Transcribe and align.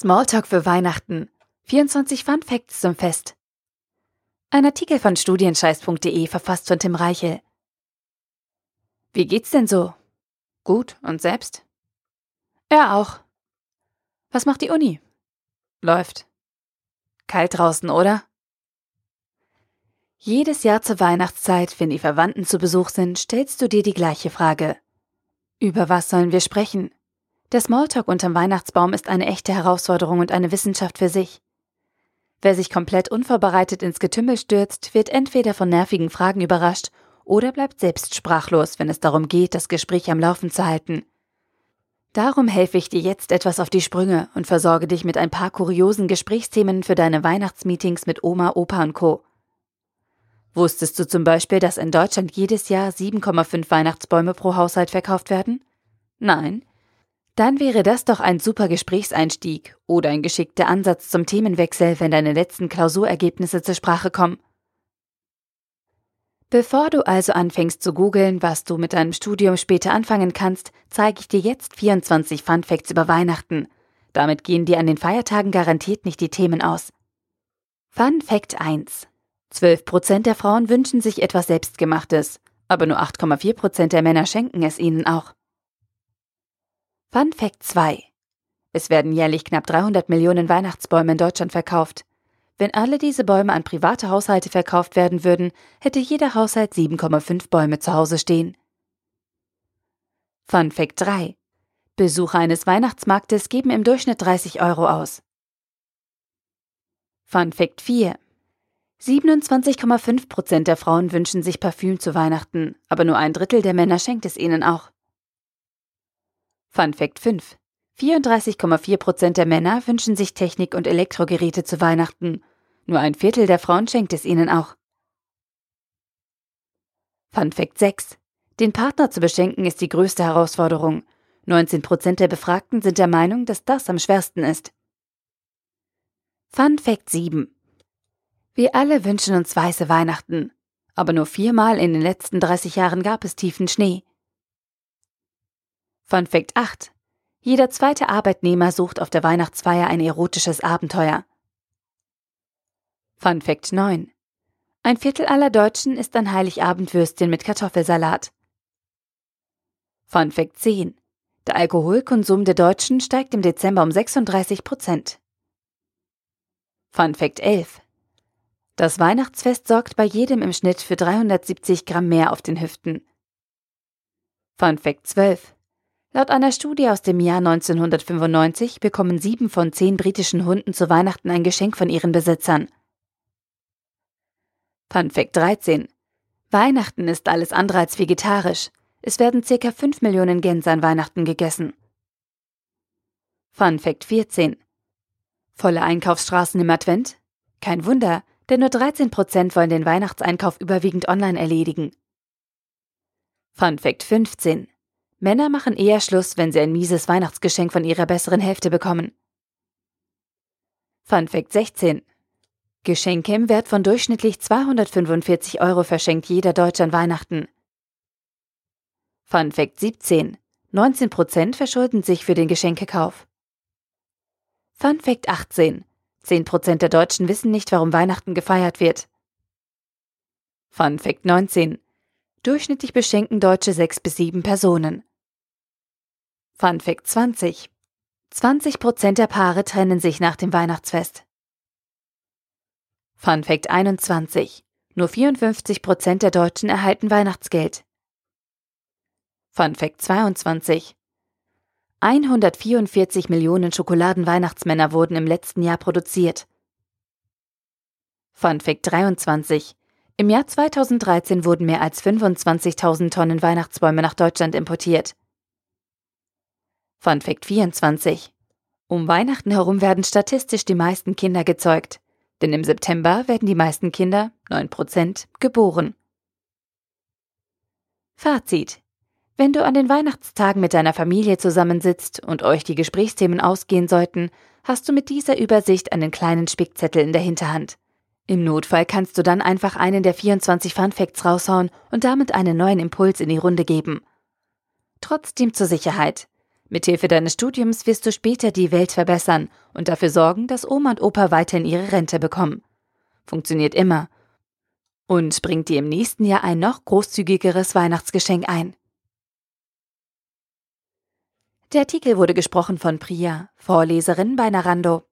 Smalltalk 0.00 0.46
für 0.46 0.64
Weihnachten. 0.64 1.28
24 1.64 2.22
Fun 2.22 2.40
Facts 2.40 2.82
zum 2.82 2.94
Fest. 2.94 3.34
Ein 4.48 4.64
Artikel 4.64 5.00
von 5.00 5.16
studienscheiß.de 5.16 6.28
verfasst 6.28 6.68
von 6.68 6.78
Tim 6.78 6.94
Reichel. 6.94 7.42
Wie 9.12 9.26
geht's 9.26 9.50
denn 9.50 9.66
so? 9.66 9.92
Gut, 10.62 10.94
und 11.02 11.20
selbst? 11.20 11.66
Er 12.68 12.94
auch. 12.94 13.18
Was 14.30 14.46
macht 14.46 14.60
die 14.60 14.70
Uni? 14.70 15.00
Läuft. 15.82 16.28
Kalt 17.26 17.58
draußen, 17.58 17.90
oder? 17.90 18.22
Jedes 20.18 20.62
Jahr 20.62 20.80
zur 20.80 21.00
Weihnachtszeit, 21.00 21.80
wenn 21.80 21.90
die 21.90 21.98
Verwandten 21.98 22.44
zu 22.44 22.58
Besuch 22.58 22.90
sind, 22.90 23.18
stellst 23.18 23.60
du 23.62 23.68
dir 23.68 23.82
die 23.82 23.94
gleiche 23.94 24.30
Frage. 24.30 24.76
Über 25.58 25.88
was 25.88 26.08
sollen 26.08 26.30
wir 26.30 26.40
sprechen? 26.40 26.94
Der 27.50 27.62
Smalltalk 27.62 28.08
unterm 28.08 28.34
Weihnachtsbaum 28.34 28.92
ist 28.92 29.08
eine 29.08 29.24
echte 29.24 29.54
Herausforderung 29.54 30.18
und 30.18 30.32
eine 30.32 30.52
Wissenschaft 30.52 30.98
für 30.98 31.08
sich. 31.08 31.40
Wer 32.42 32.54
sich 32.54 32.68
komplett 32.68 33.10
unvorbereitet 33.10 33.82
ins 33.82 34.00
Getümmel 34.00 34.36
stürzt, 34.36 34.92
wird 34.92 35.08
entweder 35.08 35.54
von 35.54 35.70
nervigen 35.70 36.10
Fragen 36.10 36.42
überrascht 36.42 36.90
oder 37.24 37.50
bleibt 37.50 37.80
selbst 37.80 38.14
sprachlos, 38.14 38.78
wenn 38.78 38.90
es 38.90 39.00
darum 39.00 39.28
geht, 39.28 39.54
das 39.54 39.68
Gespräch 39.68 40.10
am 40.10 40.20
Laufen 40.20 40.50
zu 40.50 40.66
halten. 40.66 41.04
Darum 42.12 42.48
helfe 42.48 42.76
ich 42.76 42.90
dir 42.90 43.00
jetzt 43.00 43.32
etwas 43.32 43.60
auf 43.60 43.70
die 43.70 43.80
Sprünge 43.80 44.28
und 44.34 44.46
versorge 44.46 44.86
dich 44.86 45.04
mit 45.04 45.16
ein 45.16 45.30
paar 45.30 45.50
kuriosen 45.50 46.06
Gesprächsthemen 46.06 46.82
für 46.82 46.94
deine 46.94 47.24
Weihnachtsmeetings 47.24 48.06
mit 48.06 48.22
Oma, 48.22 48.52
Opa 48.56 48.82
und 48.82 48.92
Co. 48.92 49.22
Wusstest 50.52 50.98
du 50.98 51.06
zum 51.06 51.24
Beispiel, 51.24 51.60
dass 51.60 51.78
in 51.78 51.92
Deutschland 51.92 52.32
jedes 52.36 52.68
Jahr 52.68 52.90
7,5 52.90 53.70
Weihnachtsbäume 53.70 54.34
pro 54.34 54.54
Haushalt 54.54 54.90
verkauft 54.90 55.30
werden? 55.30 55.64
Nein, 56.18 56.62
dann 57.38 57.60
wäre 57.60 57.82
das 57.82 58.04
doch 58.04 58.20
ein 58.20 58.40
super 58.40 58.68
Gesprächseinstieg 58.68 59.76
oder 59.86 60.10
ein 60.10 60.22
geschickter 60.22 60.66
Ansatz 60.66 61.08
zum 61.08 61.24
Themenwechsel, 61.24 62.00
wenn 62.00 62.10
deine 62.10 62.32
letzten 62.32 62.68
Klausurergebnisse 62.68 63.62
zur 63.62 63.74
Sprache 63.74 64.10
kommen. 64.10 64.38
Bevor 66.50 66.90
du 66.90 67.06
also 67.06 67.34
anfängst 67.34 67.82
zu 67.82 67.92
googeln, 67.92 68.42
was 68.42 68.64
du 68.64 68.78
mit 68.78 68.94
deinem 68.94 69.12
Studium 69.12 69.56
später 69.56 69.92
anfangen 69.92 70.32
kannst, 70.32 70.72
zeige 70.88 71.20
ich 71.20 71.28
dir 71.28 71.40
jetzt 71.40 71.76
24 71.76 72.42
Fun 72.42 72.64
Facts 72.64 72.90
über 72.90 73.06
Weihnachten. 73.06 73.68
Damit 74.12 74.42
gehen 74.42 74.64
dir 74.64 74.78
an 74.78 74.86
den 74.86 74.96
Feiertagen 74.96 75.52
garantiert 75.52 76.06
nicht 76.06 76.20
die 76.20 76.30
Themen 76.30 76.62
aus. 76.62 76.92
Fun 77.90 78.20
Fact 78.20 78.60
1. 78.60 79.06
12% 79.52 80.20
der 80.20 80.34
Frauen 80.34 80.68
wünschen 80.68 81.00
sich 81.00 81.22
etwas 81.22 81.46
Selbstgemachtes, 81.46 82.40
aber 82.66 82.86
nur 82.86 83.00
8,4% 83.00 83.88
der 83.88 84.02
Männer 84.02 84.26
schenken 84.26 84.62
es 84.62 84.78
ihnen 84.78 85.06
auch. 85.06 85.34
Fun 87.10 87.32
Fact 87.32 87.62
2. 87.62 88.04
Es 88.74 88.90
werden 88.90 89.12
jährlich 89.12 89.42
knapp 89.42 89.66
300 89.66 90.10
Millionen 90.10 90.50
Weihnachtsbäume 90.50 91.12
in 91.12 91.18
Deutschland 91.18 91.52
verkauft. 91.52 92.04
Wenn 92.58 92.74
alle 92.74 92.98
diese 92.98 93.24
Bäume 93.24 93.54
an 93.54 93.64
private 93.64 94.10
Haushalte 94.10 94.50
verkauft 94.50 94.94
werden 94.94 95.24
würden, 95.24 95.52
hätte 95.80 96.00
jeder 96.00 96.34
Haushalt 96.34 96.74
7,5 96.74 97.48
Bäume 97.48 97.78
zu 97.78 97.94
Hause 97.94 98.18
stehen. 98.18 98.58
Fun 100.44 100.70
Fact 100.70 101.00
3. 101.00 101.34
Besucher 101.96 102.40
eines 102.40 102.66
Weihnachtsmarktes 102.66 103.48
geben 103.48 103.70
im 103.70 103.84
Durchschnitt 103.84 104.20
30 104.20 104.60
Euro 104.60 104.86
aus. 104.86 105.22
Fun 107.24 107.54
Fact 107.54 107.80
4. 107.80 108.18
27,5 109.00 110.28
Prozent 110.28 110.68
der 110.68 110.76
Frauen 110.76 111.10
wünschen 111.12 111.42
sich 111.42 111.58
Parfüm 111.58 112.00
zu 112.00 112.14
Weihnachten, 112.14 112.76
aber 112.90 113.04
nur 113.04 113.16
ein 113.16 113.32
Drittel 113.32 113.62
der 113.62 113.72
Männer 113.72 113.98
schenkt 113.98 114.26
es 114.26 114.36
ihnen 114.36 114.62
auch. 114.62 114.90
Fun 116.70 116.94
Fact 116.94 117.18
5. 117.18 117.56
34,4% 117.98 119.30
der 119.32 119.46
Männer 119.46 119.86
wünschen 119.86 120.14
sich 120.14 120.34
Technik- 120.34 120.74
und 120.74 120.86
Elektrogeräte 120.86 121.64
zu 121.64 121.80
Weihnachten. 121.80 122.44
Nur 122.86 123.00
ein 123.00 123.14
Viertel 123.14 123.46
der 123.46 123.58
Frauen 123.58 123.88
schenkt 123.88 124.12
es 124.12 124.24
ihnen 124.24 124.48
auch. 124.48 124.76
Fun 127.32 127.52
Fact 127.52 127.78
6. 127.78 128.18
Den 128.60 128.72
Partner 128.72 129.10
zu 129.10 129.20
beschenken 129.20 129.64
ist 129.66 129.80
die 129.80 129.88
größte 129.88 130.24
Herausforderung. 130.24 131.04
19% 131.46 132.16
der 132.16 132.28
Befragten 132.28 132.82
sind 132.82 132.98
der 132.98 133.06
Meinung, 133.06 133.46
dass 133.46 133.64
das 133.64 133.88
am 133.88 133.98
schwersten 133.98 134.44
ist. 134.44 134.72
Fun 136.50 136.78
Fact 136.78 137.10
7. 137.10 137.54
Wir 138.54 138.74
alle 138.74 139.04
wünschen 139.04 139.34
uns 139.34 139.54
weiße 139.54 139.88
Weihnachten. 139.88 140.52
Aber 140.94 141.12
nur 141.12 141.26
viermal 141.26 141.78
in 141.78 141.92
den 141.92 142.02
letzten 142.02 142.40
30 142.40 142.76
Jahren 142.76 143.02
gab 143.02 143.24
es 143.24 143.36
tiefen 143.36 143.68
Schnee. 143.68 144.02
Fun 146.10 146.26
Fact 146.26 146.56
8. 146.56 146.90
Jeder 147.42 147.68
zweite 147.68 148.08
Arbeitnehmer 148.08 148.72
sucht 148.72 148.98
auf 148.98 149.10
der 149.10 149.22
Weihnachtsfeier 149.22 149.88
ein 149.88 150.00
erotisches 150.00 150.60
Abenteuer. 150.60 151.26
Fun 153.18 153.42
Fact 153.42 153.74
9. 153.74 154.10
Ein 154.82 154.96
Viertel 154.96 155.26
aller 155.26 155.50
Deutschen 155.50 155.98
isst 155.98 156.16
ein 156.16 156.32
Heiligabendwürstchen 156.32 157.28
mit 157.28 157.44
Kartoffelsalat. 157.44 158.32
Fun 160.06 160.32
Fact 160.32 160.56
10. 160.56 160.98
Der 161.46 161.56
Alkoholkonsum 161.56 162.46
der 162.46 162.54
Deutschen 162.54 163.02
steigt 163.02 163.34
im 163.34 163.42
Dezember 163.42 163.82
um 163.82 163.92
36 163.92 164.64
Prozent. 164.64 165.20
Fun 166.88 167.14
Fact 167.14 167.38
11. 167.38 167.82
Das 168.76 168.98
Weihnachtsfest 168.98 169.68
sorgt 169.68 169.96
bei 169.96 170.04
jedem 170.04 170.40
im 170.40 170.54
Schnitt 170.54 170.80
für 170.80 170.96
370 170.96 171.84
Gramm 171.84 172.08
mehr 172.08 172.32
auf 172.32 172.40
den 172.40 172.58
Hüften. 172.58 173.06
Fun 174.56 174.78
Fact 174.78 175.06
12. 175.06 175.54
Laut 176.12 176.30
einer 176.30 176.52
Studie 176.52 176.88
aus 176.88 177.02
dem 177.02 177.20
Jahr 177.20 177.38
1995 177.38 178.80
bekommen 178.80 179.18
sieben 179.18 179.50
von 179.50 179.72
zehn 179.72 179.98
britischen 179.98 180.46
Hunden 180.46 180.72
zu 180.72 180.88
Weihnachten 180.88 181.30
ein 181.30 181.44
Geschenk 181.44 181.76
von 181.76 181.90
ihren 181.90 182.12
Besitzern. 182.12 182.70
Fun 184.90 185.10
Fact 185.10 185.36
13. 185.36 185.86
Weihnachten 186.50 187.08
ist 187.08 187.28
alles 187.28 187.52
andere 187.52 187.78
als 187.78 187.98
vegetarisch. 187.98 188.70
Es 189.02 189.18
werden 189.18 189.42
ca. 189.42 189.70
5 189.70 190.00
Millionen 190.00 190.40
Gänse 190.40 190.70
an 190.70 190.82
Weihnachten 190.82 191.26
gegessen. 191.26 191.74
Fun 193.52 193.78
Fact 193.78 194.04
14. 194.04 194.56
Volle 195.54 195.82
Einkaufsstraßen 195.82 196.58
im 196.58 196.70
Advent? 196.70 197.18
Kein 197.60 197.84
Wunder, 197.84 198.24
denn 198.48 198.60
nur 198.60 198.70
13 198.70 199.10
Prozent 199.10 199.54
wollen 199.56 199.68
den 199.68 199.84
Weihnachtseinkauf 199.84 200.58
überwiegend 200.58 201.06
online 201.06 201.38
erledigen. 201.38 201.90
Fun 203.52 203.78
Fact 203.78 204.04
15. 204.04 204.68
Männer 205.20 205.48
machen 205.48 205.74
eher 205.74 206.00
Schluss, 206.00 206.36
wenn 206.36 206.52
sie 206.52 206.60
ein 206.60 206.72
mieses 206.72 207.08
Weihnachtsgeschenk 207.08 207.72
von 207.72 207.82
ihrer 207.82 208.06
besseren 208.06 208.40
Hälfte 208.40 208.70
bekommen. 208.70 209.12
Fun 211.02 211.26
Fact 211.26 211.52
16. 211.52 212.02
Geschenke 212.84 213.34
im 213.34 213.48
Wert 213.48 213.66
von 213.66 213.82
durchschnittlich 213.82 214.40
245 214.40 215.60
Euro 215.60 215.82
verschenkt 215.82 216.26
jeder 216.26 216.52
Deutsche 216.52 216.84
an 216.84 216.92
Weihnachten. 216.92 217.48
Fun 219.24 219.50
Fact 219.50 219.80
17. 219.80 220.36
19 220.70 221.10
Prozent 221.10 221.56
verschulden 221.56 222.02
sich 222.02 222.24
für 222.24 222.34
den 222.34 222.46
Geschenkekauf. 222.46 223.26
Fun 224.72 225.00
Fact 225.00 225.28
18. 225.28 225.84
10 226.22 226.44
Prozent 226.44 226.82
der 226.82 226.90
Deutschen 226.90 227.26
wissen 227.26 227.50
nicht, 227.50 227.72
warum 227.72 227.92
Weihnachten 227.92 228.34
gefeiert 228.34 228.78
wird. 228.78 229.08
Fun 230.68 230.98
Fact 230.98 231.24
19. 231.24 231.78
Durchschnittlich 232.44 232.92
beschenken 232.92 233.40
Deutsche 233.40 233.72
sechs 233.72 233.98
bis 233.98 234.16
sieben 234.16 234.42
Personen. 234.42 235.02
Fun 236.60 236.80
Fact 236.80 237.06
20. 237.06 237.70
20 238.30 238.80
Prozent 238.80 239.18
der 239.18 239.28
Paare 239.28 239.62
trennen 239.62 240.00
sich 240.00 240.18
nach 240.18 240.34
dem 240.34 240.52
Weihnachtsfest. 240.52 241.24
Fun 243.14 243.44
Fact 243.44 243.70
21. 243.70 244.64
Nur 244.96 245.06
54 245.06 245.82
Prozent 245.82 246.24
der 246.24 246.32
Deutschen 246.32 246.68
erhalten 246.68 247.12
Weihnachtsgeld. 247.12 247.84
Fun 249.52 249.76
Fact 249.76 250.02
22. 250.02 250.96
144 252.00 253.28
Millionen 253.28 253.70
Schokoladen-Weihnachtsmänner 253.70 254.90
wurden 254.90 255.14
im 255.14 255.28
letzten 255.28 255.62
Jahr 255.62 255.78
produziert. 255.78 256.48
Fun 258.32 258.58
Fact 258.58 258.90
23. 258.90 259.76
Im 260.16 260.28
Jahr 260.28 260.48
2013 260.48 261.44
wurden 261.44 261.66
mehr 261.66 261.82
als 261.82 262.02
25.000 262.02 263.10
Tonnen 263.10 263.42
Weihnachtsbäume 263.42 264.02
nach 264.02 264.14
Deutschland 264.14 264.56
importiert. 264.56 265.14
Fun 267.00 267.20
Fact 267.20 267.46
24. 267.46 268.32
Um 268.88 269.06
Weihnachten 269.06 269.52
herum 269.52 269.80
werden 269.80 270.02
statistisch 270.02 270.64
die 270.64 270.74
meisten 270.74 271.14
Kinder 271.14 271.44
gezeugt, 271.44 272.00
denn 272.42 272.52
im 272.52 272.64
September 272.64 273.28
werden 273.28 273.46
die 273.46 273.54
meisten 273.54 273.92
Kinder, 273.92 274.32
9%, 274.50 275.26
geboren. 275.38 275.94
Fazit. 278.16 278.80
Wenn 279.36 279.52
du 279.52 279.64
an 279.64 279.74
den 279.74 279.88
Weihnachtstagen 279.88 280.60
mit 280.60 280.74
deiner 280.74 280.92
Familie 280.92 281.38
zusammensitzt 281.38 282.26
und 282.26 282.42
euch 282.42 282.64
die 282.64 282.74
Gesprächsthemen 282.74 283.40
ausgehen 283.40 283.86
sollten, 283.86 284.30
hast 284.64 284.88
du 284.88 284.92
mit 284.92 285.08
dieser 285.08 285.38
Übersicht 285.38 285.92
einen 285.92 286.10
kleinen 286.10 286.48
Spickzettel 286.48 287.02
in 287.02 287.12
der 287.12 287.22
Hinterhand. 287.22 287.78
Im 288.26 288.42
Notfall 288.42 288.84
kannst 288.84 289.16
du 289.16 289.22
dann 289.22 289.40
einfach 289.40 289.76
einen 289.76 290.02
der 290.02 290.14
24 290.14 290.74
Fun 290.74 290.90
Facts 290.90 291.24
raushauen 291.24 291.70
und 291.92 292.02
damit 292.02 292.34
einen 292.34 292.56
neuen 292.56 292.80
Impuls 292.80 293.20
in 293.20 293.28
die 293.28 293.38
Runde 293.38 293.64
geben. 293.64 294.00
Trotzdem 295.00 295.54
zur 295.54 295.68
Sicherheit. 295.68 296.26
Mithilfe 296.68 297.08
deines 297.08 297.32
Studiums 297.32 297.86
wirst 297.86 298.04
du 298.04 298.12
später 298.12 298.50
die 298.50 298.70
Welt 298.70 298.92
verbessern 298.92 299.48
und 299.72 299.88
dafür 299.88 300.10
sorgen, 300.10 300.46
dass 300.46 300.68
Oma 300.68 300.90
und 300.90 301.02
Opa 301.02 301.30
weiterhin 301.30 301.66
ihre 301.66 301.92
Rente 301.92 302.18
bekommen. 302.18 302.62
Funktioniert 303.26 303.74
immer. 303.74 304.08
Und 305.06 305.40
bringt 305.40 305.70
dir 305.70 305.78
im 305.78 305.88
nächsten 305.88 306.24
Jahr 306.24 306.44
ein 306.44 306.58
noch 306.58 306.84
großzügigeres 306.84 307.74
Weihnachtsgeschenk 307.74 308.48
ein. 308.48 308.76
Der 311.72 311.80
Artikel 311.80 312.16
wurde 312.16 312.34
gesprochen 312.34 312.78
von 312.78 312.98
Priya, 312.98 313.48
Vorleserin 313.56 314.36
bei 314.36 314.50
Narando. 314.50 315.07